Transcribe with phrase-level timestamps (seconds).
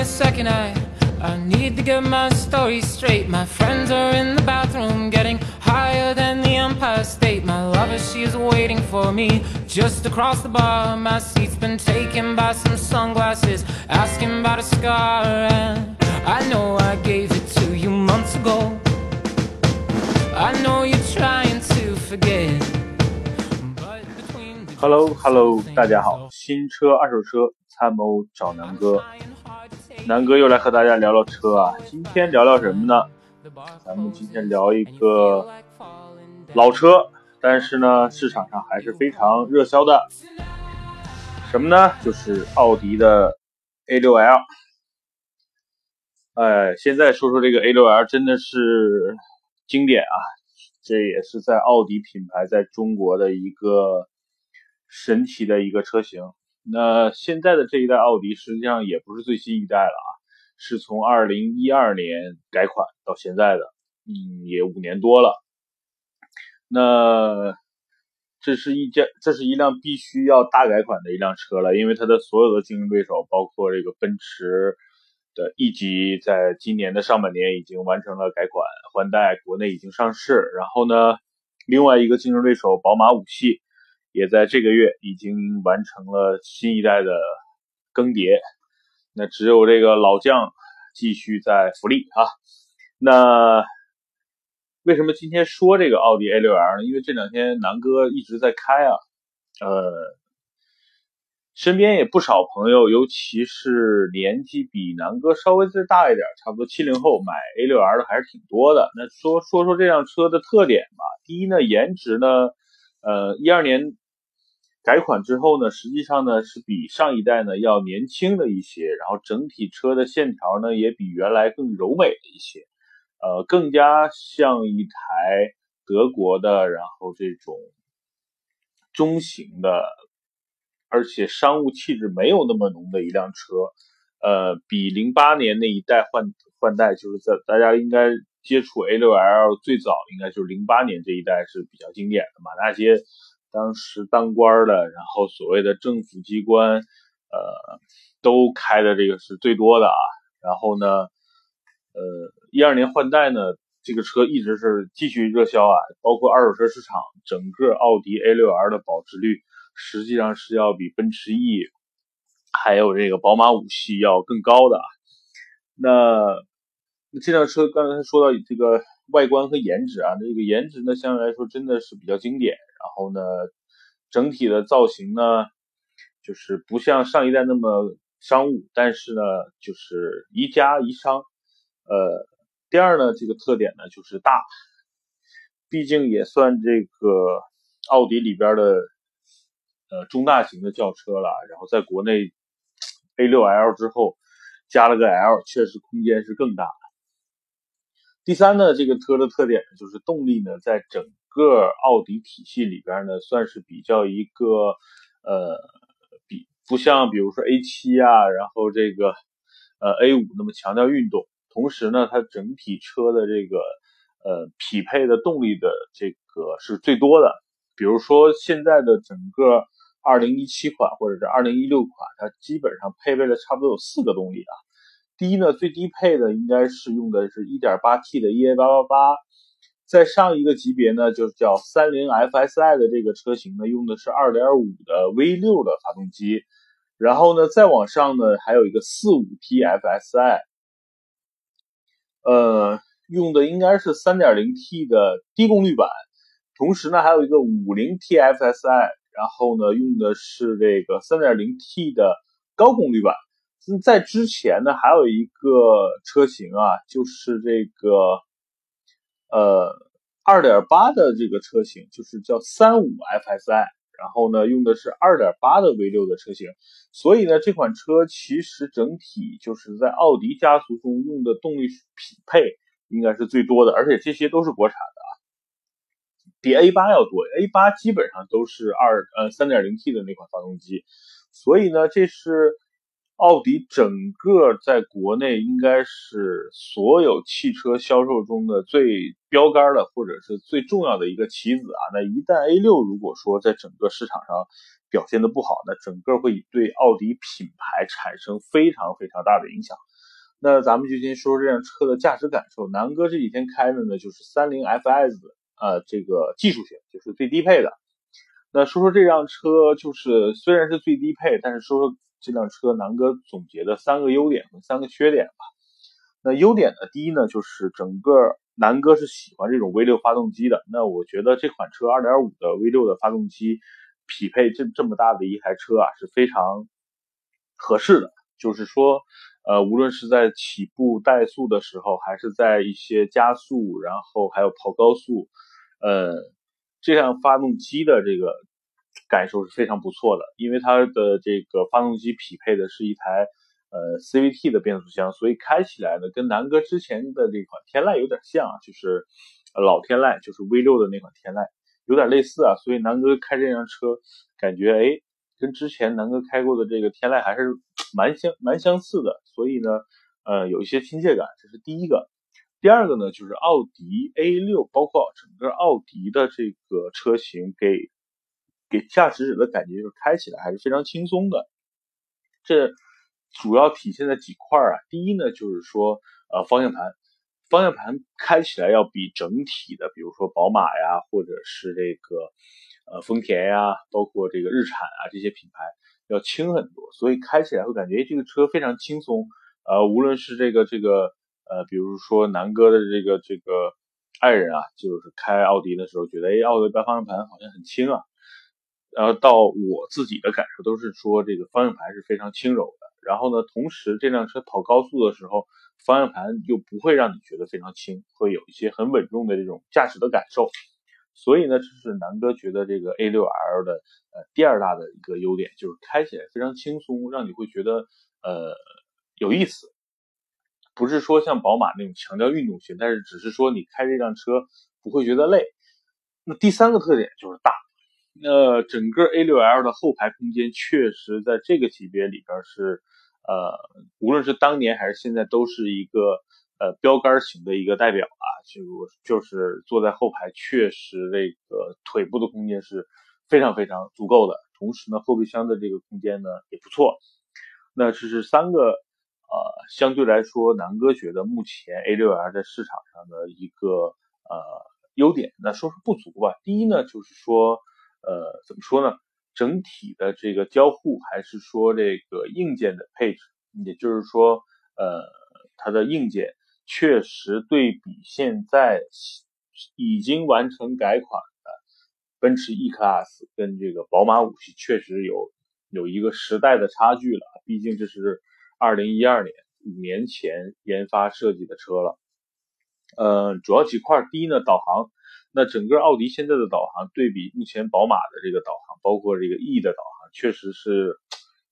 [0.00, 0.74] a second, I
[1.20, 3.28] I need to get my story straight.
[3.28, 7.44] My friends are in the bathroom, getting higher than the Empire State.
[7.44, 10.96] My lover, she is waiting for me just across the bar.
[10.96, 15.24] My seat's been taken by some sunglasses, asking about a scar.
[15.24, 18.78] And I know I gave it to you months ago.
[20.34, 22.60] I know you're trying to forget.
[23.76, 29.02] but between the Hello Hello，大家好，新车二手车参谋找南哥，
[30.07, 31.75] 南哥又来和大家聊聊车啊。
[31.85, 33.03] 今天聊聊什么呢？
[33.85, 35.47] 咱们今天聊一个
[36.53, 40.07] 老车，但是呢，市场上还是非常热销的。
[41.51, 41.93] 什么呢？
[42.03, 43.37] 就是奥迪的
[43.87, 44.41] A6L。
[46.33, 49.15] 哎，现在说说这个 A6L 真的是
[49.67, 50.17] 经典啊！
[50.83, 54.07] 这也是在奥迪品牌在中国的一个
[54.87, 56.21] 神奇的一个车型。
[56.63, 60.09] 那现在的这一代奥迪实际上也不是最新一代了啊，
[60.57, 62.05] 是从二零一二年
[62.51, 63.63] 改款到现在的，
[64.05, 65.33] 嗯，也五年多了。
[66.67, 67.53] 那
[68.41, 74.75] 这是一件，这是一辆必须要大改款的一辆车了，因为它的所有的竞争对手，包括这个奔驰
[75.35, 80.33] 的 E 级，在今年的上半年已经完成了改款换代，国内已经上市。
[80.57, 81.17] 然后呢，
[81.67, 83.61] 另外一个竞争对手宝马五系，
[84.11, 87.11] 也在这个月已经完成了新一代的
[87.93, 88.39] 更迭。
[89.13, 90.51] 那只有这个老将
[90.93, 92.25] 继续在福利啊。
[92.97, 93.65] 那
[94.83, 96.83] 为什么今天说这个奥迪 A6L 呢？
[96.85, 98.95] 因为这两天南哥一直在开啊，
[99.59, 99.91] 呃，
[101.53, 108.89] 身边也不少朋友，尤其是年纪比南哥稍微再大一点，差不多七零后买 A6L 的还是挺多的。
[108.95, 111.03] 那说说说这辆车的特点吧。
[111.25, 112.49] 第一呢，颜值呢，
[113.01, 113.95] 呃，一二年
[114.83, 122.61] 改款之后呢，实际上呢是比上一代呢要年轻了一些，然后整体车的线条呢也比原来更柔美了一些。
[123.21, 125.53] 呃，更加像一台
[125.85, 127.55] 德国的，然后这种
[128.93, 129.83] 中型的，
[130.89, 133.53] 而且商务气质没有那么浓的一辆车。
[134.23, 138.09] 呃，比零八年那一代换换代，就是在大家应该
[138.41, 142.49] 接触 A6L 最早应该就是零八年这一代是比较经典的嘛。
[142.57, 142.97] 那些
[143.51, 147.79] 当时当官的，然后所谓的政府机关，呃，
[148.21, 150.01] 都开的这个是最多的啊。
[150.41, 151.07] 然后呢？
[151.93, 151.99] 呃，
[152.53, 153.41] 一二年换代呢，
[153.83, 159.41] 这个车一直是继续热销啊，包括二手车市场，整个奥迪 A6L 的保值率
[159.75, 161.65] 实际上是要比奔驰 E
[162.53, 164.79] 还有这个宝马五系要更高的。
[165.75, 166.37] 那
[167.11, 173.21] 那这辆车刚才说到这个外观和颜值啊，这个颜值呢相对来说真的是比较经典，然后呢，
[174.09, 175.45] 整体的造型呢，
[176.23, 179.21] 就是不像上一代那么商务，但是呢，
[179.59, 181.21] 就是宜家宜商。
[181.85, 182.27] 呃，
[182.69, 184.31] 第二呢，这个特点呢就是大，
[185.69, 187.41] 毕竟也算这个
[187.89, 188.75] 奥迪里边的
[189.89, 191.29] 呃中大型的轿车了。
[191.49, 192.31] 然后在国内
[193.17, 194.17] A6L 之后
[194.69, 196.67] 加了个 L，确实空间是更大。
[198.23, 201.03] 第三呢，这个车的特点就是动力呢，在整
[201.33, 204.75] 个奥迪体系里边呢，算是比较一个
[205.23, 205.57] 呃
[206.27, 209.13] 比不像比如说 A7 啊，然后这个
[209.79, 211.25] 呃 A5 那么强调运动。
[211.53, 213.57] 同时呢，它整体车的这个
[214.23, 217.33] 呃匹配的动力的这个是最多的。
[217.75, 219.63] 比如说现在的整个
[220.03, 224.53] 2017款或者是2016款，它基本上配备了差不多有四个动力啊。
[225.17, 229.17] 第一呢，最低配的应该是用的是 1.8T 的 EA888，
[229.91, 236.43] 在上一个级别呢，就是叫 30FSI 的这个车型呢，用的是2.5的 V6 的发动机。
[236.97, 240.39] 然后呢，再往上呢，还有一个 45T FSI。
[242.23, 242.79] 呃，
[243.09, 245.89] 用的应该是 3.0T 的低功率版，
[246.55, 252.15] 同时呢还有一个 50TFSI，然后呢用的是这个 3.0T 的
[252.55, 253.13] 高功率版。
[253.83, 258.21] 在之前呢还有一个车型啊，就是这个
[259.31, 259.73] 呃
[260.25, 263.65] 2.8的这个车型，就是叫 35FSI。
[264.01, 266.47] 然后呢，用的是2.8的 V6 的车型，
[266.91, 272.57] 所以呢，这款车其实整体就是在奥迪家族中用的动力匹配
[272.87, 275.11] 应该是最多的，而且这些都是国产的啊，
[276.41, 277.21] 比 A8 要多。
[277.37, 280.83] A8 基本上都是二呃 3.0T 的那款发动机，
[281.31, 282.53] 所以呢，这是。
[283.21, 291.81] 奥迪整个在国内应该是所有汽车销售中的最标杆的，或者是最重要的一个棋子啊。
[291.93, 294.35] 那一旦 A6 如果说在整个市场上
[294.89, 299.77] 表现的不好，那整个会对奥迪品牌产生非常非常大的影响。
[300.39, 302.67] 那咱们就先说说这辆车的驾驶感受。
[302.69, 305.13] 南哥这几天开的呢，就是三菱 FS，
[305.61, 307.71] 呃，这个技术型，就是最低配的。
[308.51, 315.45] 那说说这辆车，就是虽然是最低配，但是说说这辆车，南哥总结的三个优点和三个缺点吧。
[316.23, 320.63] 那优点呢，第一呢，就是整个南哥是喜欢这种 V6 发动机的。
[320.71, 323.59] 那我觉得这款车2.5的 V6 的发动机
[324.07, 326.67] 匹配这这么大的一台车啊，是非常
[327.57, 328.11] 合适的。
[328.39, 329.01] 就是说。
[329.43, 335.29] 呃，无论是在起步怠速的时候，还是在一些加速，然后还有跑高速，
[335.81, 336.13] 呃，
[336.79, 338.35] 这辆发动机的这个
[339.11, 343.27] 感受是非常不错的，因为它的这个发动机匹配的是一台
[343.69, 349.05] 呃 CVT 的变速箱，所以开起来呢，跟南哥之前的这款天籁有点像，就是
[349.53, 351.45] 老天籁，就是 V6 的那款天籁，
[351.85, 353.99] 有点类似啊，所以南哥开这辆车，
[354.39, 355.01] 感觉哎。
[355.41, 357.55] 跟之前南哥开过的这个天籁还是
[357.97, 359.71] 蛮相蛮相似的，所以呢，
[360.23, 362.11] 呃，有一些亲切感，这是第一个。
[362.61, 367.89] 第二个呢，就是奥迪 A6，包括整个奥迪的这个车型，给
[368.71, 371.47] 给驾驶者的感觉就是开起来还是非常轻松的。
[372.43, 372.71] 这
[373.41, 374.79] 主要体现在几块啊？
[374.89, 375.99] 第一呢，就是说，
[376.33, 376.91] 呃，方向盘，
[377.49, 382.31] 方向盘开起来要比整体的，比如说宝马呀，或者是这个。
[382.91, 385.63] 呃，丰田呀，包括这个日产啊，这些品牌
[386.07, 389.29] 要轻很多，所以开起来会感觉这个车非常轻松。
[389.63, 391.13] 呃，无论是这个这个
[391.49, 393.71] 呃，比如说南哥的这个这个
[394.19, 398.01] 爱人啊，就是开奥迪的时候觉得，哎，奥迪的方向盘好像很轻啊。
[398.95, 402.87] 然后到我自己的感受都是说，这个方向盘是非常轻柔的。
[403.01, 405.47] 然后呢，同时这辆车跑高速的时候，
[405.83, 410.49] 方向盘又不会让你觉得非常轻，会有一些很稳重的这种驾驶的感受。
[411.13, 413.73] 所以呢，这是南哥觉得这个 A6L 的
[414.11, 417.85] 呃第二大的一个优点，就是开起来非常轻松，让你会觉得
[418.23, 418.55] 呃
[419.15, 419.67] 有意思。
[420.73, 424.47] 不是说像宝马那种强调运动性，但是只是说你开这辆车
[424.81, 425.43] 不会觉得累。
[426.23, 427.51] 那第三个特点就是大，
[428.21, 432.81] 那整个 A6L 的后排空间确实在这个级别里边是
[433.27, 433.57] 呃，
[433.99, 436.19] 无论是当年还是现在都是一个。
[436.63, 438.61] 呃，标杆型的一个代表啊，就
[439.03, 442.85] 就是坐在后排，确实这个腿部的空间是
[443.27, 444.35] 非常非常足够的。
[444.59, 446.99] 同时呢，后备箱的这个空间呢也不错。
[447.73, 449.35] 那这是三个呃，
[449.75, 453.67] 相对来说，南哥觉得目前 A6L 在市场上的一个
[454.29, 454.37] 呃
[454.93, 455.33] 优点。
[455.41, 456.35] 那说说不足吧。
[456.43, 457.57] 第一呢，就是说
[458.03, 458.97] 呃，怎么说呢？
[459.33, 463.19] 整体的这个交互还是说这个硬件的配置，
[463.65, 464.43] 也就是说
[464.75, 465.07] 呃，
[465.55, 466.33] 它的硬件。
[466.65, 468.81] 确实，对比现在
[469.75, 471.51] 已经完成改款的
[472.19, 475.31] 奔驰 E Class 跟这个宝马五系，确实有
[475.69, 477.21] 有一个时代的差距了。
[477.45, 478.21] 毕竟这是
[478.57, 479.33] 二零一二年
[479.65, 481.99] 五年前研发设计的车了。
[482.97, 484.91] 呃，主要几块，第一呢，导航。
[485.31, 490.97] 那整个奥迪现在的导航对比目前宝马的这个导航，包括这个 E 的导航，确实是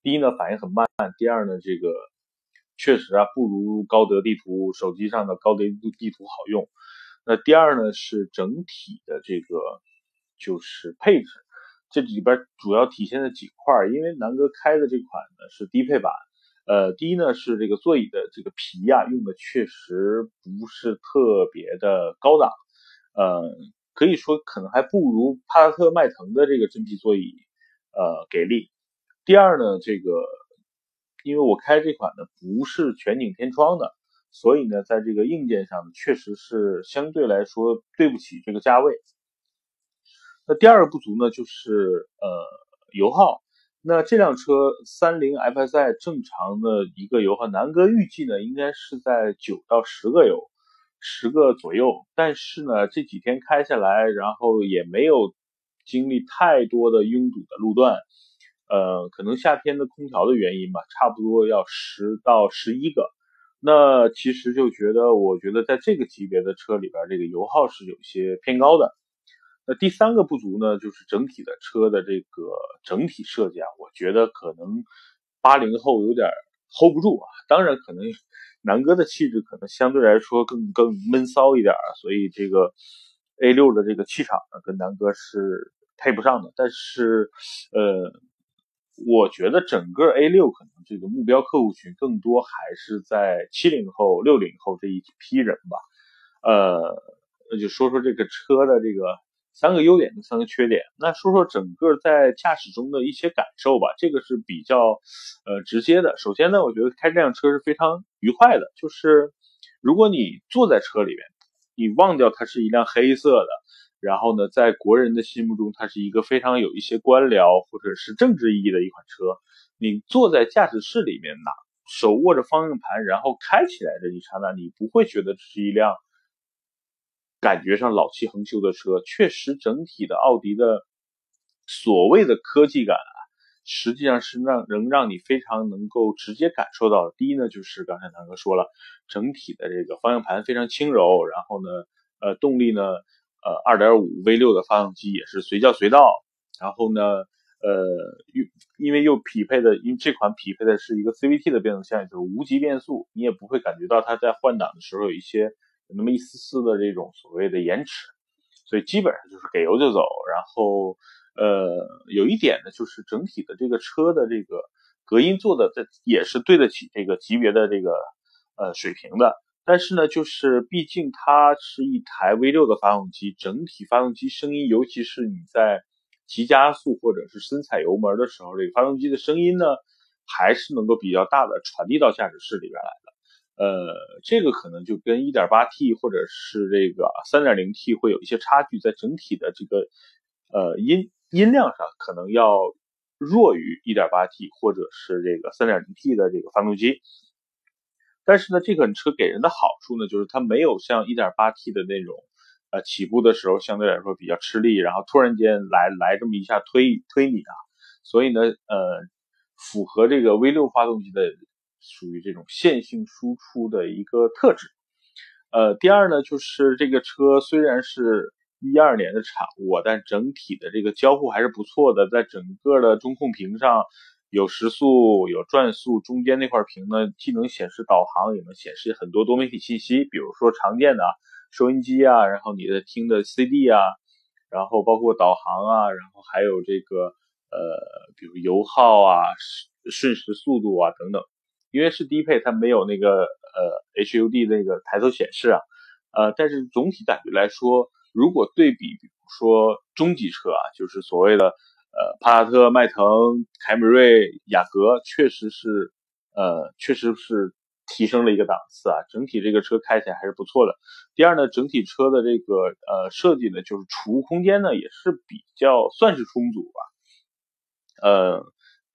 [0.04, 0.88] 第一呢反应很慢，
[1.18, 1.90] 第二呢这个。
[2.82, 5.66] 确实啊，不如高德地图手机上的高德
[5.98, 6.70] 地图好用。
[7.26, 9.60] 那第二呢，是整体的这个
[10.38, 11.28] 就是配置，
[11.92, 16.14] 这里边主要体现的几块因为南哥开的这款呢是低配版，
[16.68, 22.50] 呃，第一呢是这个座椅的这个皮呀用的确实不是特别的高档，
[23.20, 23.44] 呃，
[23.94, 27.34] 可以说可能还不如帕萨特迈腾的这个真皮座椅
[27.92, 28.72] 呃给力。
[29.26, 30.10] 第二呢，这个。
[31.26, 33.94] 因为我开这款呢不是全景天窗的，
[34.32, 38.94] 所以呢，在这个硬件上确实是相对来说对不起这个价位。
[40.48, 42.30] 那第二个不足呢，就是呃
[42.94, 43.44] 油耗。
[43.82, 44.54] 那这辆车
[44.86, 50.50] 三菱 FSI 正常的一个油耗，南哥预计呢应该是在九到十个油，
[51.00, 52.06] 十个左右。
[52.16, 55.34] 但是呢这几天开下来，然后也没有
[55.86, 57.98] 经历太多的拥堵的路段。
[58.70, 63.10] 呃，可能夏天的空调的原因吧，差不多要十到十一个。
[63.60, 68.96] 那其实就觉得，我觉得在这个级别的车里边，这个油耗是有些偏高的。
[69.66, 72.54] 那第三个不足呢，就是整体的车的这个
[72.84, 74.86] 整体设计啊，我觉得可能
[75.42, 76.30] 八零后有点
[76.72, 77.26] hold 不住啊。
[77.48, 78.04] 当然，可能
[78.62, 82.74] 南哥的气质可能相对来说更更闷骚一点啊，所以这个
[83.42, 86.52] A 六的这个气场呢，跟南哥是配不上的。
[86.56, 87.30] 但是，
[87.72, 88.12] 呃。
[89.08, 95.78] 我觉得整个 A6 可能这个目标客户群更多还是在七零后、六零后这一批人吧。
[96.44, 97.02] 呃，
[97.50, 99.16] 那就说说这个车的这个
[99.60, 100.84] 三个优点跟三个缺点。
[100.98, 105.02] 那说说整个在驾驶中的一些感受吧，这个是比较
[105.46, 106.16] 呃直接的。
[106.16, 109.34] 首先呢，我觉得开这辆车是非常愉快的，就是
[109.82, 111.20] 如果你坐在车里面，
[111.76, 113.50] 你忘掉它是一辆黑色的，
[114.00, 119.26] 然后呢，在国人的心目中，它是一个非常有一些官僚或者是政治意义的一款车。
[119.78, 121.52] 你坐在驾驶室里面拿
[121.86, 125.94] 手握着方向盘，然后开起来的一刹那，你不会觉得这是一辆。
[127.42, 130.86] 感觉上老气横秋的车，确实整体的奥迪的
[131.66, 133.16] 所谓的科技感啊，
[133.64, 137.14] 实际上是让能让你非常能够直接感受到。
[137.16, 138.66] 第一呢，就是刚才唐哥说了，
[139.08, 141.70] 整体的这个方向盘非常轻柔，然后呢，
[142.20, 146.12] 呃，动力呢，呃，二点五 V 六的发动机也是随叫随到，
[146.60, 147.86] 然后呢，呃，
[148.34, 148.44] 又
[148.78, 155.52] 因为又匹配的，因为这款匹配的是一个 CVT 的变速箱，也就是无级变速，你也不会感觉到它在换挡的时候有一些。
[155.90, 158.08] 有那么一丝丝的这种所谓的延迟，
[158.66, 160.00] 所以基本上就是给油就走。
[160.32, 160.98] 然后，
[161.36, 164.62] 呃，有一点呢，就是整体的这个车的这个
[165.04, 167.92] 隔音做的，这也是对得起这个级别的这个
[168.56, 169.36] 呃水平的。
[169.66, 175.82] 但是呢，就是毕竟它是一台 V6 的发动机，整体发动机声音，尤其是你在
[176.28, 179.66] 急加速或者是深踩油门的时候，这个发动机的声音呢，
[180.28, 183.09] 还是能够比较大的传递到驾驶室里边来的。
[183.60, 189.90] 呃，这个可能就跟 1.8T 或者是这个 3.0T 会有一些差距，在整体的这个
[190.48, 192.58] 呃音音量上，可能要
[193.18, 197.02] 弱于 1.8T 或者是这个 3.0T 的这个发动机。
[198.24, 202.16] 但是呢，这款车给人的好处呢，就是它没有像 1.8T 的那种
[202.72, 207.54] 呃起步的时候相对来说比较吃力，然后突然间来来这么一下推推你啊。
[208.04, 209.04] 所以呢，呃，
[209.58, 211.24] 符合这个 V6 发动机的。
[211.82, 214.68] 属于这种线性输出的一个特质。
[215.52, 222.08] 呃，第二呢，就是这个车虽然是一二年的产物，但整体的这个交互还是不错的。
[222.10, 223.84] 在整个的中控屏上
[224.30, 231.04] 有时速、有转速，中间那块屏呢，既能显示导航，也能显示很多多媒体信息，比如说常见的
[231.52, 233.80] 收音机啊，然后你的听的 CD 啊，
[234.52, 237.06] 然后包括导航啊，然后还有这个
[237.50, 239.24] 呃，比如油耗啊、
[239.90, 241.24] 瞬时速度啊等等。
[241.72, 245.60] 因为是低配，它没有那个呃 HUD 那个抬头显示啊，
[246.12, 253.04] 呃，但是总体感觉来说，如果对比，比如说中级车啊，就是所谓的呃帕萨特、迈腾、
[253.66, 255.94] 凯美瑞、雅阁，确实是
[256.36, 257.54] 呃确实是
[257.86, 258.96] 提升了一个档次啊。
[259.12, 260.74] 整体这个车开起来还是不错的。
[261.16, 268.46] 第二呢，整体车的这个呃设计呢，就是储物空间呢也是比较算是充足吧，呃，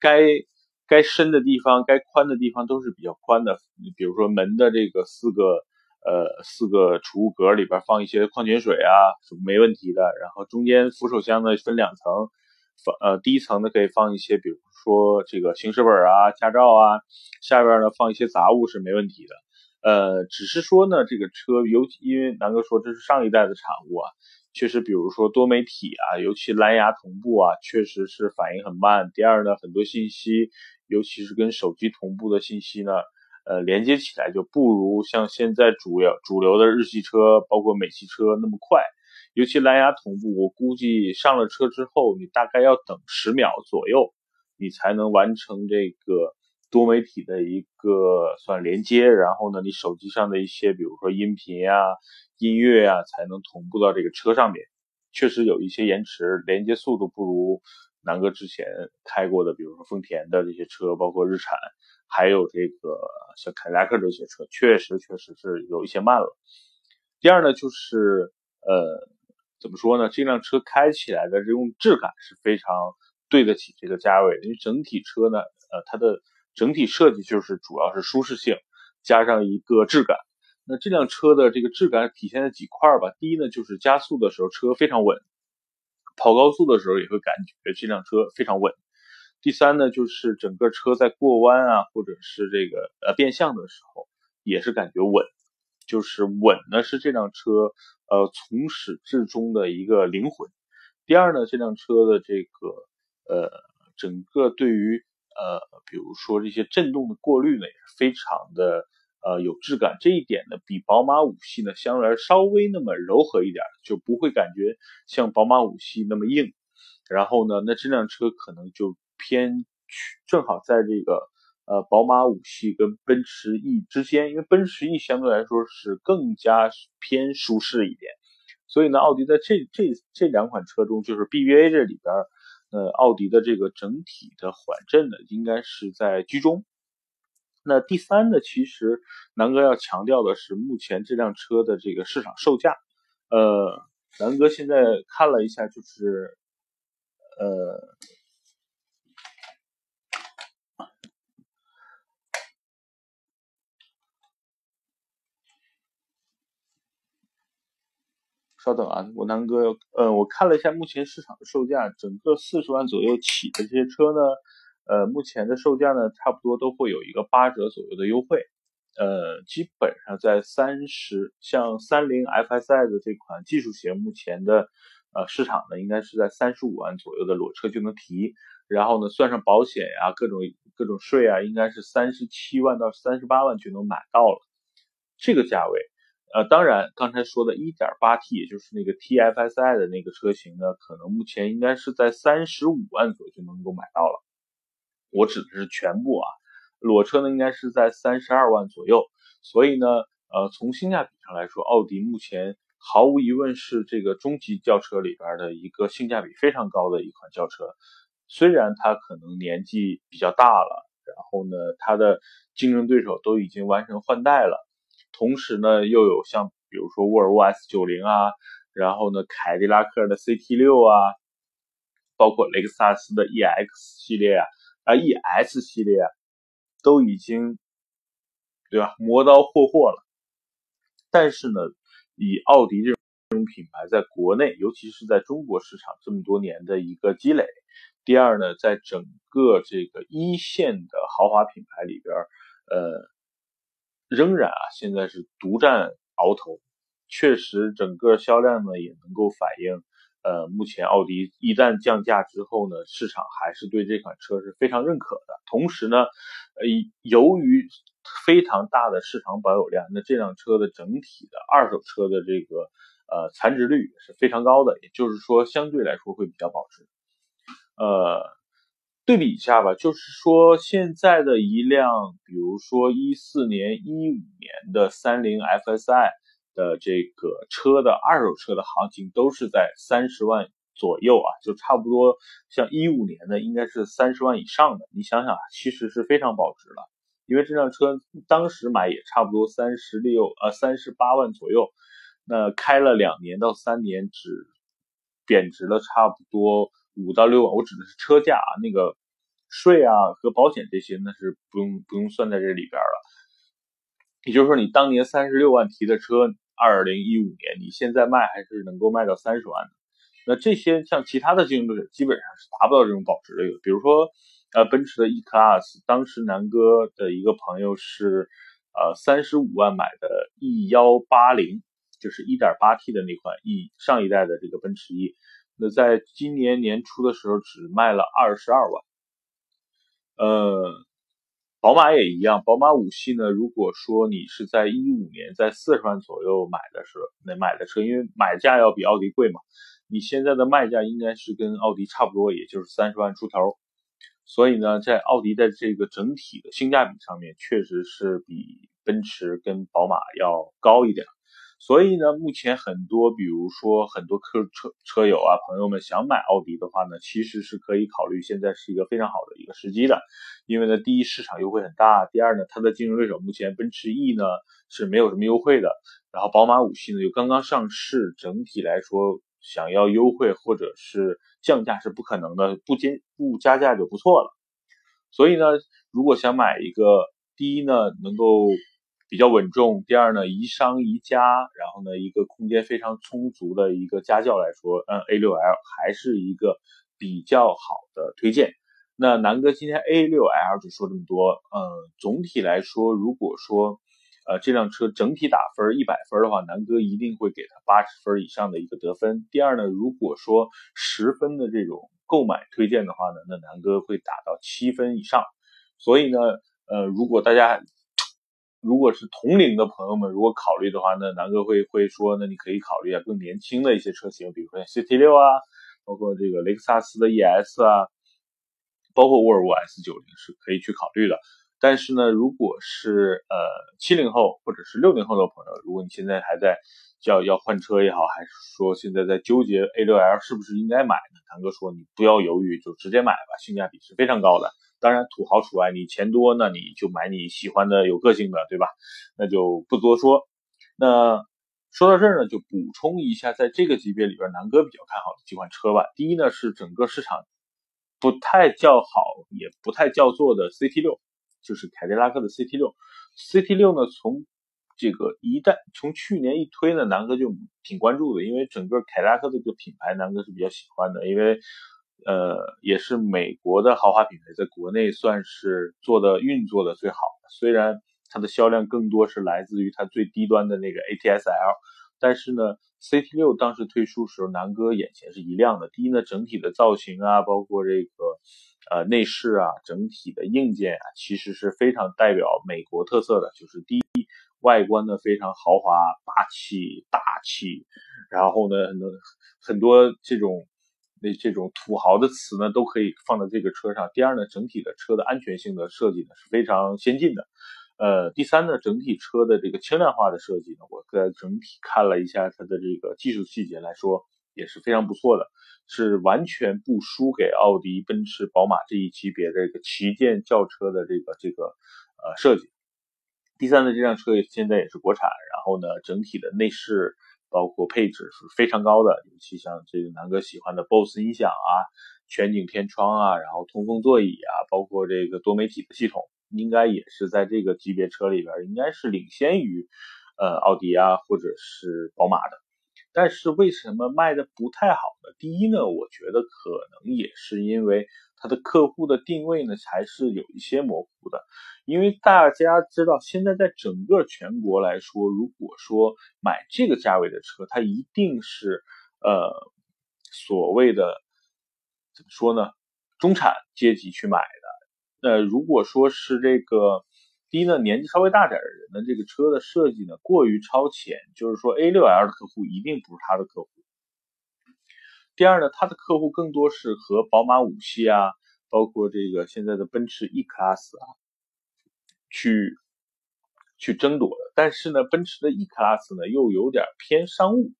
[0.00, 0.21] 该。
[0.87, 3.59] 该深的地方，该宽的地方都是比较宽的。
[3.83, 5.43] 你比如说门的这个四个
[6.05, 10.03] 呃四个储物格里边放一些矿泉水啊是没问题的。
[10.21, 12.29] 然后中间扶手箱呢分两层，
[12.85, 17.00] 放呃第一层呢可以放一些，比如说这个行驶本啊、驾照啊，
[17.41, 19.35] 下边呢放一些杂物是没问题的。
[19.91, 24.11] 呃，只是说呢这个车，尤其因为南哥说这是上一代的产物啊。
[24.54, 29.11] 确实，比如说多媒体啊，尤其蓝牙同步啊，确实是反应很慢。
[29.12, 30.49] 第二呢，很多信息，
[30.87, 32.92] 尤其是跟手机同步的信息呢，
[33.46, 38.80] 呃，连接起来就不如像现在主要主流的日系车，包括美系车那么快。
[39.34, 44.14] 尤其蓝牙同步，我估计上了车之后，你大概要等十秒左右，
[44.56, 46.32] 你才能完成这个
[46.75, 49.09] 多媒体的一个算连接。
[49.09, 51.78] 然后呢，你手机上的一些，比如说音频啊。
[52.38, 54.66] 音乐啊，才能同步到这个车上面，
[55.12, 57.62] 确实有一些延迟，连接速度不如
[58.02, 58.66] 南哥之前
[59.04, 61.57] 开过的，比如说丰田的这些车，包括日产，
[62.09, 62.99] 还有这个
[63.37, 66.37] 像凯迪拉克这些车，确实确实是有一些慢了。
[67.21, 68.33] 第二呢，就是
[68.66, 69.09] 呃，
[69.61, 70.09] 怎么说呢？
[70.11, 72.69] 这辆车开起来的这种质感是非常
[73.31, 76.21] 对得起这个价位，因为整体车呢，呃，它的
[76.54, 78.56] 整体设计就是主要是舒适性，
[79.02, 80.16] 加上一个质感。
[80.64, 83.14] 那这辆车的这个质感体现在几块吧？
[83.18, 85.18] 第一呢，就是加速的时候车非常稳，
[86.16, 88.73] 跑高速的时候也会感觉这辆车非常稳。
[89.42, 94.08] 第三呢，就是整个车在过弯啊，或者是这个呃变向的时候，
[94.42, 95.26] 也是感觉稳。
[95.87, 97.75] 就是稳呢，是这辆车
[98.08, 100.49] 呃从始至终的一个灵魂。
[101.04, 102.68] 第二呢，这辆车的这个
[103.28, 103.50] 呃
[103.99, 105.04] 整个对于
[105.35, 105.61] 呃
[105.91, 108.87] 比如说这些震动的过滤呢，也是非常的。
[109.26, 114.76] 呃，有质感这一点呢，比宝马五系呢相对来稍微那么柔和一点，就不会感觉
[115.07, 116.53] 像宝马五系那么硬。
[117.09, 119.64] 然后呢，那这辆车可能就偏
[120.26, 121.23] 正好在这个
[121.64, 126.69] 呃宝马五系跟奔驰 E 之间，因为奔驰 E 相对来说是更加
[127.00, 128.12] 偏舒适一点，
[128.67, 132.14] 所以呢，奥迪在这这这两款车中，就是 BBA 这里边，
[132.75, 136.64] 呃，奥迪的这个整体的缓震呢，应该是在居中。
[137.62, 139.00] 那第三呢，其实
[139.35, 142.75] 南哥要强调的是，目前这辆车的这个市场售价，
[143.31, 143.81] 呃，
[144.19, 146.37] 南哥现在看了一下，就是，
[147.38, 147.95] 呃。
[158.64, 164.21] 稍等啊，我南哥，呃，我看了一下目前市场的售价，整个四十万左右起的这些车呢，
[164.87, 168.42] 呃，目前的售价呢，差不多都会有一个八折左右的优惠，
[168.97, 174.71] 呃，基本上在三十，像三菱 FSI 的这款技术型，目前的
[175.12, 178.33] 呃市场呢，应该是在三十五万左右的裸车就能提，
[178.66, 180.38] 然后呢，算上保险呀，各种
[180.75, 184.40] 各种税啊，应该是三十七万到三十八万就能买到了，
[185.18, 185.80] 这个价位。
[186.33, 194.25] 呃，当然，刚才说的 1.8T，也就是那个 TFSI 的那个车型呢，可能目前应该是在三十五万左右就能够买到了。
[195.11, 196.26] 我指的是全部啊，
[196.81, 199.04] 裸车呢应该是在三十二万左右。
[199.43, 207.64] 所以呢，呃，从性价比上来说，奥迪目前毫无疑问是这个中级轿车里边的一个性价比非常高的一款轿车。
[208.26, 212.19] 虽然它可能年纪比较大了，然后呢，它的
[212.57, 214.66] 竞争对手都已经完成换代了。
[215.16, 218.33] 同时呢，又有像比如说沃尔沃 S90 啊，
[218.73, 221.14] 然后呢，凯迪拉克的 CT6 啊，
[222.16, 223.66] 包括雷克萨斯的 EX
[224.04, 224.44] 系列啊，
[224.83, 226.09] 啊 ES 系列啊，
[226.83, 227.59] 都已经
[228.71, 230.02] 对吧，磨刀霍霍了。
[231.12, 231.61] 但是呢，
[232.16, 232.92] 以奥迪这
[233.30, 237.47] 种品牌在国内，尤其是在中国市场这么多年的一个积累，
[238.04, 242.16] 第二呢，在整个这个一线的豪华品牌里边，
[242.66, 243.13] 呃。
[244.08, 246.61] 仍然啊，现在是独占鳌头，
[247.08, 249.82] 确实整个销量呢也能够反映，
[250.23, 255.35] 呃，目前奥迪一旦降价之后呢，市场还是对这款车是非常认可的。
[255.46, 256.66] 同时呢，呃，
[257.02, 257.68] 由于
[258.26, 262.70] 非常大的市场保有量，那这辆车的整体的二手车的这个
[263.11, 266.87] 呃残值率也是非常高的，也就是说相对来说会比较保值，
[267.76, 268.22] 呃。
[269.07, 271.90] 对比一下吧，就是说现在的一辆，
[272.25, 276.09] 比如说一四年、一五年的三菱 FSI
[276.55, 282.17] 的这个车的二手车的行情都是在三十万左右啊，就差不多
[282.49, 284.87] 像一五年的应该是三十万以上的。
[284.95, 286.88] 你想想，其实是非常保值了，
[287.27, 291.69] 因为这辆车当时买也差不多三十六呃三十八万左右，
[292.25, 294.31] 那开了两年到三年只
[295.27, 296.71] 贬值了差不多。
[296.94, 298.96] 五到六万，我指的是车价啊，那个
[299.48, 303.02] 税啊和保险这些那是不用不用算在这里边了。
[304.24, 309.70] 也就是说，你当年三十六万提的车，二零一五年你现在卖还是能够卖到三十万的。
[310.26, 313.59] 那这些像其他的竞争对手基本上是达不到这种保值率的。
[313.62, 314.09] 比如说，
[314.54, 318.30] 呃，奔驰的 E Class，当时南哥的一个朋友是
[318.72, 320.09] 呃三十五万买的
[320.40, 321.62] E 幺八零，
[322.00, 325.16] 就是一点八 T 的那款 E 上一代的这个奔驰 E。
[325.57, 328.83] 那在今年年初的时候，只卖了二十二万。
[330.17, 330.73] 呃，
[331.61, 339.40] 宝马也一样，宝马五系呢，如果说你是在一五年在四十万左右买的时候，那买的车，因为买价要比奥迪贵嘛，
[339.88, 343.57] 你现在的卖价应该是跟奥迪差不多，也就是三十万出头。
[344.25, 351.07] 所以呢，在奥迪在这个整体的性价比上面，确实是比奔驰跟宝马要高一点。
[351.66, 359.98] 所以呢，目前很多，比如说很多客车车友啊，朋友们想买奥迪的话呢，其实是可以考虑，现在是一个非常好的一个时机的。
[360.44, 364.24] 因为呢，第一市场优惠很大，第二呢，它的竞争对手目前奔驰 E 呢
[364.68, 365.70] 是没有什么优惠的，
[366.12, 374.29] 然后宝马五系呢又刚刚上市，整体来说想要优惠或者是降价是不可能的，不加不加价就不错了。
[375.11, 375.46] 所以呢，
[375.90, 377.07] 如果想买一个，
[377.38, 377.72] 第一呢
[378.03, 378.48] 能够。
[379.14, 379.85] 比较稳重。
[379.87, 386.57] 第二呢，宜商宜家，然后呢，一个空间非常充足的一个家轿来说，嗯，A6L 还是一个
[386.98, 388.55] 比较好的推荐。
[388.96, 391.31] 那南哥今天 A6L 就说这么多。
[391.55, 391.62] 嗯，
[391.96, 393.79] 总体来说，如果说
[394.27, 399.29] 呃这辆车整体打分一百分的话，南哥一定会给它八十分以上的一个得分。
[399.31, 405.22] 第二呢，如果说十分的这种购买推荐的话呢，那南哥会打到七分以上。
[405.79, 406.18] 所以呢，
[406.66, 407.62] 呃，如果大家。
[408.64, 415.29] 如果是同龄的朋友们，如果考虑的话，那南哥会会说，那你可以考虑啊更年轻的一些车型，比如说 CT 六啊，
[415.85, 417.87] 包括这个雷克萨斯的 ES 啊，
[418.94, 421.18] 包括沃尔沃 S 九零是可以去考虑的。
[421.61, 423.37] 但是呢，如果是呃
[423.79, 426.57] 七零后或者是六零后的朋友，如果你现在还在
[427.07, 431.20] 要要换车也好，还是说现在在纠结 A6L 是不是应该买呢？
[431.29, 434.50] 堂哥说你不要犹豫，就直接买吧，性价比是非常高的。
[434.85, 438.66] 当然土豪除外，你钱多那你就买你喜欢的有个性的，对吧？
[439.16, 440.29] 那就不多说。
[440.77, 441.25] 那
[441.73, 442.44] 说到这儿呢，就补
[442.75, 445.87] 充一下，在这个级别里边，南哥比较看好的几款车吧。
[445.97, 447.25] 第一呢是整个市场
[447.99, 450.99] 不太叫好，也不太叫座的 CT6，
[451.42, 452.75] 就是凯迪拉克的 CT6。
[453.16, 454.27] CT6 呢从
[454.77, 461.40] 这个一旦从去年一推呢，南哥就挺关注的，因为整个凯迪拉克这个品牌，南哥是比较喜欢的，因为。
[462.07, 467.28] 呃，也是美国的豪华品牌，在国内算是做的运作的最好的。
[467.30, 467.80] 虽然
[468.11, 471.54] 它的销量更多是来自于它最低端的那个 ATS L，
[471.98, 475.70] 但是呢，CT 六当时推出时候，南哥眼前是一亮的。
[475.72, 478.04] 第一呢，整体的造型啊，包括这个
[478.70, 483.30] 呃内饰啊，整体的硬件啊，其实是非常代表美国特色的。
[483.35, 484.07] 就是第一，
[484.40, 485.72] 外观呢非常豪华、
[486.04, 487.64] 霸气、大气，
[488.11, 488.90] 然后呢，很多
[489.40, 490.46] 很多这种。
[491.05, 493.90] 那这种土豪的词呢，都可以放在这个车上。
[493.93, 497.29] 第二呢，整体的车的安全性的设计呢是非常先进的。
[497.77, 505.27] 呃，第三呢，整体车的这个轻量化的设计呢，我在整体看了一下它的这个技术细节来说，也是非常不错的，
[505.67, 511.45] 是完全不输给奥迪、奔驰、宝马这一级别的这个旗舰轿车的这个这个
[512.01, 512.49] 呃设计。
[513.37, 516.97] 第三呢，这辆车现在也是国产，然后呢，整体的内饰。
[517.35, 521.51] 包括配置是非常高的，尤其像这个南哥喜欢的 BOSS 音响啊、
[522.07, 529.66] 全景天窗啊，然后通风座椅啊，包括这个多媒体的系统，应该也是在这个级别车里边，应该是领先于
[530.16, 532.37] 呃奥迪啊或者是宝马的。
[532.92, 535.12] 但是为什么卖的不太好呢？
[535.18, 536.51] 第一呢，我觉得可
[536.87, 537.88] 能也是因为
[538.24, 541.22] 它的客户的定位呢还是有一些模糊的。
[541.66, 548.62] 因为大家知道，现在在整个全国来说，如果说买这个价位的车，它一定是
[549.00, 549.30] 呃
[550.10, 550.94] 所谓的
[551.94, 552.48] 怎么说呢，
[552.98, 554.48] 中产阶级去买的。
[555.02, 556.82] 那如果说是这个
[557.28, 563.48] 第一呢，年纪稍微大点的人呢，这个车的设计呢过于超前，就是说 A6L 的客户一定不是他的客户。
[565.16, 568.12] 第二呢，他的客户更多是和宝马五系啊，
[568.50, 570.85] 包括这个现在的奔驰 E Class 啊。
[572.16, 572.55] 去
[573.59, 577.50] 去争夺的，但是呢，奔驰的 E Class 呢又有点偏商务，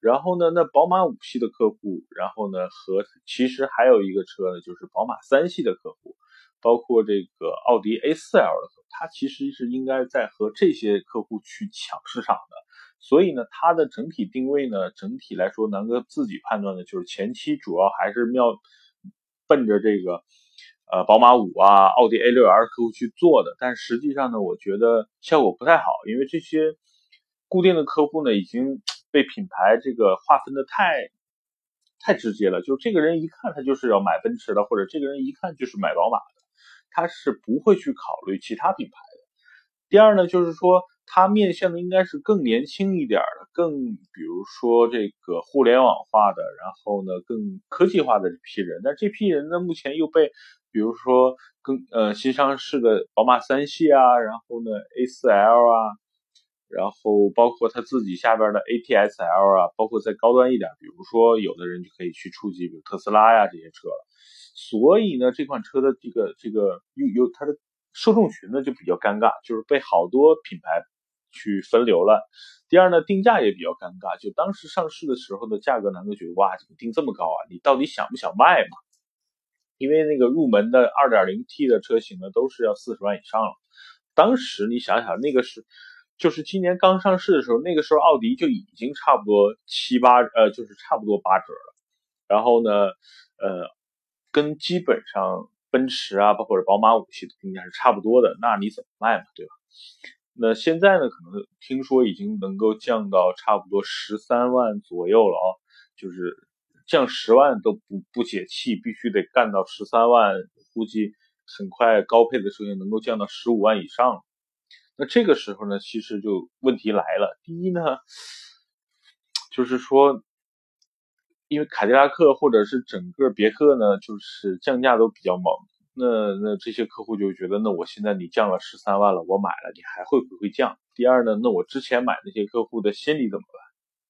[0.00, 6.14] 然后呢，那宝马五系的客户，然后呢和其实还有一个车呢，就是宝马三系的客户，
[6.60, 12.56] 包括这个奥迪 A4L 的客户，它其实是应该在和这些客户去抢市场的，
[13.02, 18.56] 所以呢，它的整体定位呢，整体来说，南哥自己判断的就是前期主要还是要
[19.46, 20.22] 奔着这个。
[20.92, 26.76] 呃，宝马五啊，奥迪 A6L 客户去做的，但实际上呢，我觉得效果不太好，因为这些
[27.48, 31.08] 固定的客户呢，已经 被品牌这个划分的太
[31.98, 36.42] 太直接了，就是这个人一看他就是要买奔驰的，或者这个人一看就是买宝马的，
[36.90, 39.18] 他是不会去考虑其他品牌的。
[39.88, 40.82] 第二呢，就是说。
[41.14, 43.70] 它面向的应该是更年轻一点的，更
[44.14, 48.80] 比如说这个互联网化的，然后呢更科技化的这批人。
[48.82, 50.32] 那这批人呢，目前又被
[50.72, 55.76] 比如说更呃新上市的宝马三系啊，然后呢 A4L 啊，
[56.68, 64.06] 然后包括他自己下边的 ATS-L 啊，包括再高端一点，比如说有的人就可以去触及比如特斯拉呀这些车了。
[64.54, 67.52] 所以呢，这款车的这个这个有有它的
[67.92, 70.82] 受众群呢就比较尴尬，就是被好多品牌。
[71.32, 72.28] 去分流了。
[72.68, 74.18] 第二呢，定价也比较尴尬。
[74.18, 77.38] 就当时上市的时候的价格，南哥觉得哇，怎么定这么高啊？
[77.50, 78.76] 你到底想不想卖嘛？
[79.78, 83.50] 因为那个入门的 2.0T 的车型呢，都是要四十万以上了。
[84.14, 85.66] 当时你想想，那个是
[86.16, 91.74] 就是今年刚上市的时候，那个时候奥迪就已经差不多七八呃，就是差不多八折了。
[92.28, 92.70] 然后呢，
[93.36, 93.68] 呃，
[94.30, 98.36] 跟基本上奔驰啊，包括宝马五系的定价是差不多的。
[98.40, 99.24] 那你怎么卖嘛？
[99.34, 99.52] 对吧？
[100.34, 105.48] 那现在呢，可能听说已经能够降到差不多十三万左右了啊，
[105.94, 106.48] 就是
[106.86, 110.34] 降十万都不不解气，必须得干到十三万，
[110.72, 111.12] 估计
[111.58, 114.24] 很快高配的车型能够降到十五万以上。
[114.96, 117.38] 那这个时候呢，其实就问题来了。
[117.44, 117.80] 第一呢，
[119.50, 120.22] 就是说，
[121.48, 125.44] 因为凯迪拉克或者是整个别克呢，就是降价都比较猛。
[125.94, 130.78] 那那这些客户就觉得，那我现在你降了十三万了，我买了，你还会不会降？
[130.94, 133.60] 第二呢，那我之前买那些客户的心理怎么办？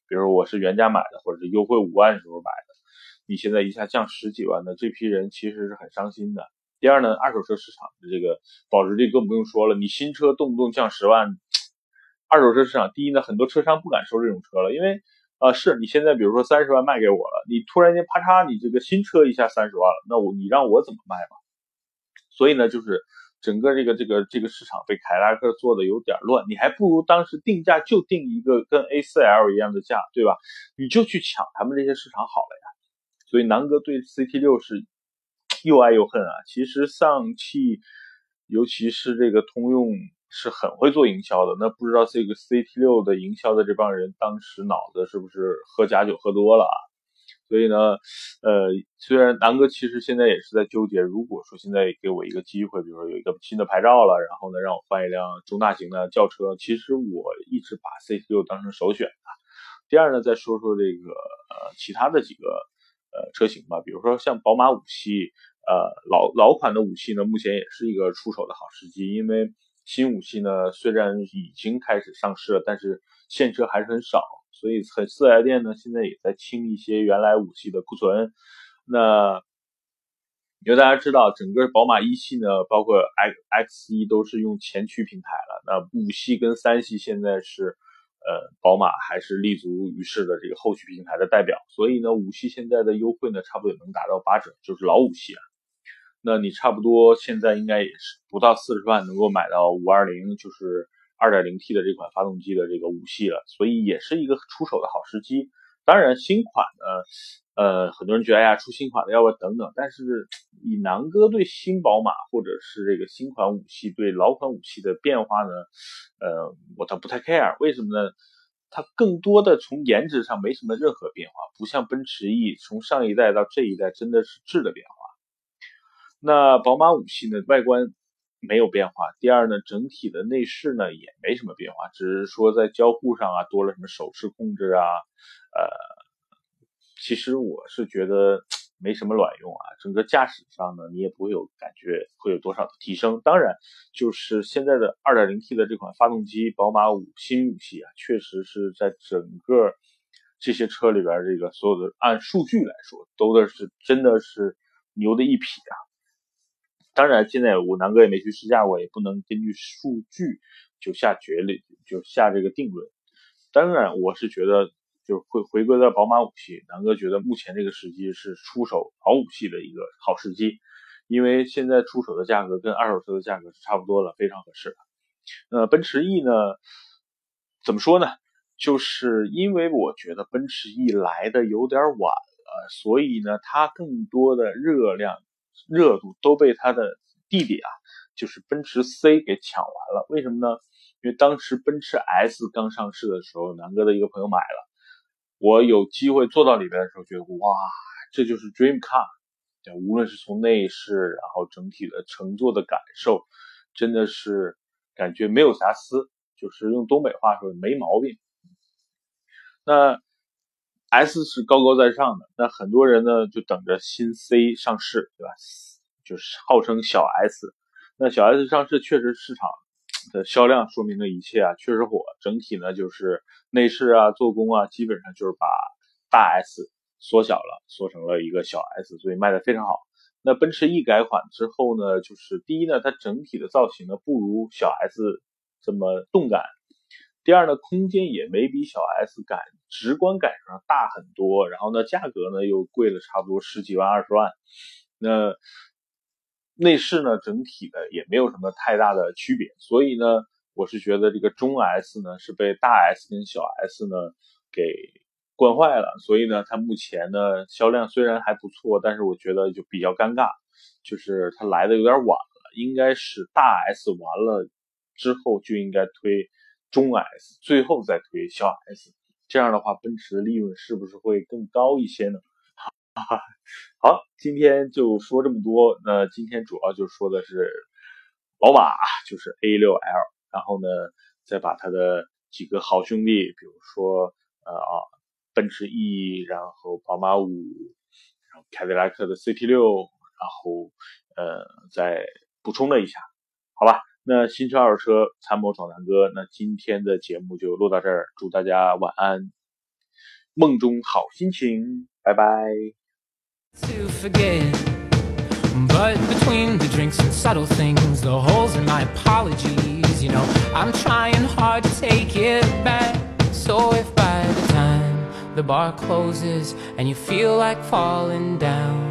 [0.09, 2.75] 比如我是原价买的，或者是优惠五万时候买的，
[3.27, 6.45] 你现在一下降十几万的，这批人其实是很伤心的。
[6.79, 8.39] 第二呢，二手车市场的这个
[8.71, 11.37] 保值率更不用说了，你新车动不动降十万，
[12.29, 15.01] 二手车市场，第一呢，很多车商不敢收这种车了，因为
[15.41, 21.42] 呃，是你现在比如说三十万卖给我了，你突然间啪嚓，你这个新车一下三十万了，那我你让我怎么卖嘛？
[22.37, 23.01] 所以呢，就是
[23.41, 30.37] 整个这个这个这个市场被凯迪拉克做的有点乱，你还不如当时定价就定一个跟 A4L 一样的价，对吧？
[30.77, 32.67] 你就去抢他们这些市场好了呀。
[33.27, 34.85] 所以南哥对 CT 六是
[35.65, 36.33] 又爱又恨啊。
[36.47, 37.81] 其实上汽，
[38.47, 39.89] 尤其是这个通用
[40.29, 41.57] 是很会做营销的。
[41.59, 46.77] 那不知道这个 CT 六的营销的这帮人当时脑子是不是喝假酒喝多了啊？
[47.53, 47.77] 所以呢，
[48.41, 59.29] 呃，虽然南哥其实现在也是在纠结，如果说现在给我一个机会，比如说有一个新的牌照了，然后呢让我换一辆中大型的轿车，其实我一直把 CT6 当成首选的。
[59.91, 65.29] 第二呢，再说说这个呃其他的几个呃车型吧，比如说像宝马五系，
[65.69, 69.53] 呃老老款的五系呢，目前也是一个出手的好时机，因为
[69.85, 74.23] 新五系呢虽然已经开始上市了，但是现车还是很少。
[74.53, 78.33] 所以，四 S 店呢，现在也在清一些原来五系的库存。
[78.85, 79.43] 那
[80.65, 85.63] 因为大家知道，整个宝马一系呢，包括 X X 一都是用前驱平台了。
[85.67, 87.65] 那五系跟三系现在是，
[88.21, 91.59] 呃，宝马还是立足于世的这个后驱平台的代表。
[91.69, 95.41] 所以呢，五系现在的优惠呢，差不多也能达到八折，就是老五系啊。
[96.21, 100.89] 那你差不多现在应该也是不到四十万能够买到五二零，就是。
[101.23, 105.51] 2.0T 的这款发动机的这个五系了，所以也是一个出手的好时机。
[105.85, 106.87] 当然，新款呢，
[107.55, 109.73] 呃，很多人觉得哎呀，出新款的要不要等等？
[109.75, 110.29] 但是
[110.63, 115.51] 以南哥对新宝马或者是这个新款五系对老款五系的变化呢，
[116.19, 117.57] 呃，我倒不太 care。
[117.61, 118.11] 为什么呢？
[118.71, 124.95] 它更多的从颜值上没什么任何变化，不像奔驰 E 从上一代到这一代真的是质的变化。
[126.21, 127.93] 那宝马五系呢，外观。
[128.43, 129.07] 没有变化。
[129.21, 134.83] 第二呢，整体的内饰呢也没什么变化，只是说在交互上啊多了什么手势控制啊，
[135.57, 135.71] 呃，
[137.01, 138.43] 其实我是觉得
[138.79, 139.63] 没什么卵用啊。
[139.81, 143.21] 整个驾驶上呢，你也不会有感觉会有多少的提升。
[143.25, 143.55] 当然，
[143.95, 149.73] 就是现在的 2.0T 的这款发动机，宝马五新五系啊，确实是在整个
[150.41, 154.57] 这些车里边，这个所有的按数据来说，都的是真的是
[154.95, 155.92] 牛的一匹啊。
[156.95, 160.41] 当然，现在我南哥也没去试驾过，也不能根据数据
[160.79, 162.87] 就下决论，就下这个定论。
[163.51, 164.71] 当然，我是觉得，
[165.07, 170.59] 就是回回归到宝马五系，南哥觉得目前这个时机是出手老五系的一个好时机，
[171.07, 174.77] 因为现在出手的价格跟二手车的价格是差不多了，非常合适。
[175.51, 176.31] 呃，奔驰 E 呢，
[177.65, 178.07] 怎么说呢？
[178.59, 185.17] 就是因为我觉得奔驰 E 来的有点晚了，所以呢，它更多的热量。
[185.69, 187.69] 热度都被他的弟弟啊，
[188.15, 190.07] 就是奔驰 C 给抢完了。
[190.09, 190.57] 为什么呢？
[191.03, 194.69] 因为当时奔驰 S 刚上市的时候，南哥的一个朋友买了。
[195.39, 197.55] 我有机会坐到里边的时候，觉得哇，
[198.13, 199.07] 这就是 Dream Car。
[199.87, 203.25] 无论是从内饰，然后整体的乘坐的感受，
[203.75, 204.57] 真的是
[204.95, 208.19] 感觉没有瑕疵，就是用东北话说没毛病。
[209.65, 210.01] 那。
[210.93, 215.33] S 是高高在上的，那很多人呢就等着新 C 上市，对吧？
[216.05, 217.55] 就是号称小 S，
[217.97, 219.49] 那小 S 上市确实市场
[220.13, 222.03] 的销量说明了一切啊，确实火。
[222.21, 225.47] 整体呢就是内饰啊、做工啊，基本上就是把
[226.11, 229.79] 大 S 缩小了，缩成了一个小 S，所以卖的非常好。
[230.21, 235.23] 那奔驰 E 改款之后呢，就是第一呢，它整体的造型呢不如小 S
[235.63, 236.43] 这么动感。
[237.25, 239.39] 第二呢，空间也没比小 S 感
[239.73, 244.31] 直观感受上大很多，然后呢，价格呢又贵了差不多十几万、二十万。
[244.99, 245.35] 那
[246.55, 250.05] 内饰呢，整体的也没有什么太大的区别，所以呢，
[250.53, 253.97] 我是觉得这个中 S 呢是被大 S 跟小 S 呢
[254.53, 254.63] 给
[255.35, 260.29] 惯坏了，所以呢，它目前呢销量虽然还不错，但是我觉得就比较尴尬，
[260.85, 264.47] 就是它来的有点晚了，应该是大 S 完了
[264.95, 266.29] 之后就应该推。
[266.71, 268.95] 中 S 最后再推小 S，
[269.33, 272.19] 这样的话，奔驰的利润是不是会更高一些呢？
[273.81, 275.79] 好，今天就说这么多。
[275.87, 277.51] 那今天主要就说的是
[278.39, 278.69] 宝马，
[279.09, 279.81] 就是 A6L，
[280.31, 280.69] 然后呢，
[281.25, 284.15] 再把它的几个好兄弟，比如说
[284.45, 284.85] 呃啊，
[285.33, 287.25] 奔驰 E，然后宝马五，
[288.35, 290.71] 然后凯迪拉克的 CT6，然后
[291.17, 291.43] 呃
[291.73, 292.05] 再
[292.43, 293.01] 补充了一下，
[293.55, 293.81] 好吧？
[294.05, 299.31] 那新车二手车参谋找南哥，那今天的节目就录到这儿，祝大家晚安，
[300.35, 302.25] 梦中好心情，拜拜。
[303.61, 304.53] To forget,
[305.69, 310.73] But between the drinks and subtle things, the holes in my apologies you know, I'm
[310.73, 312.97] trying hard to take it back.
[313.33, 318.91] So if by the time the bar closes and you feel like falling down,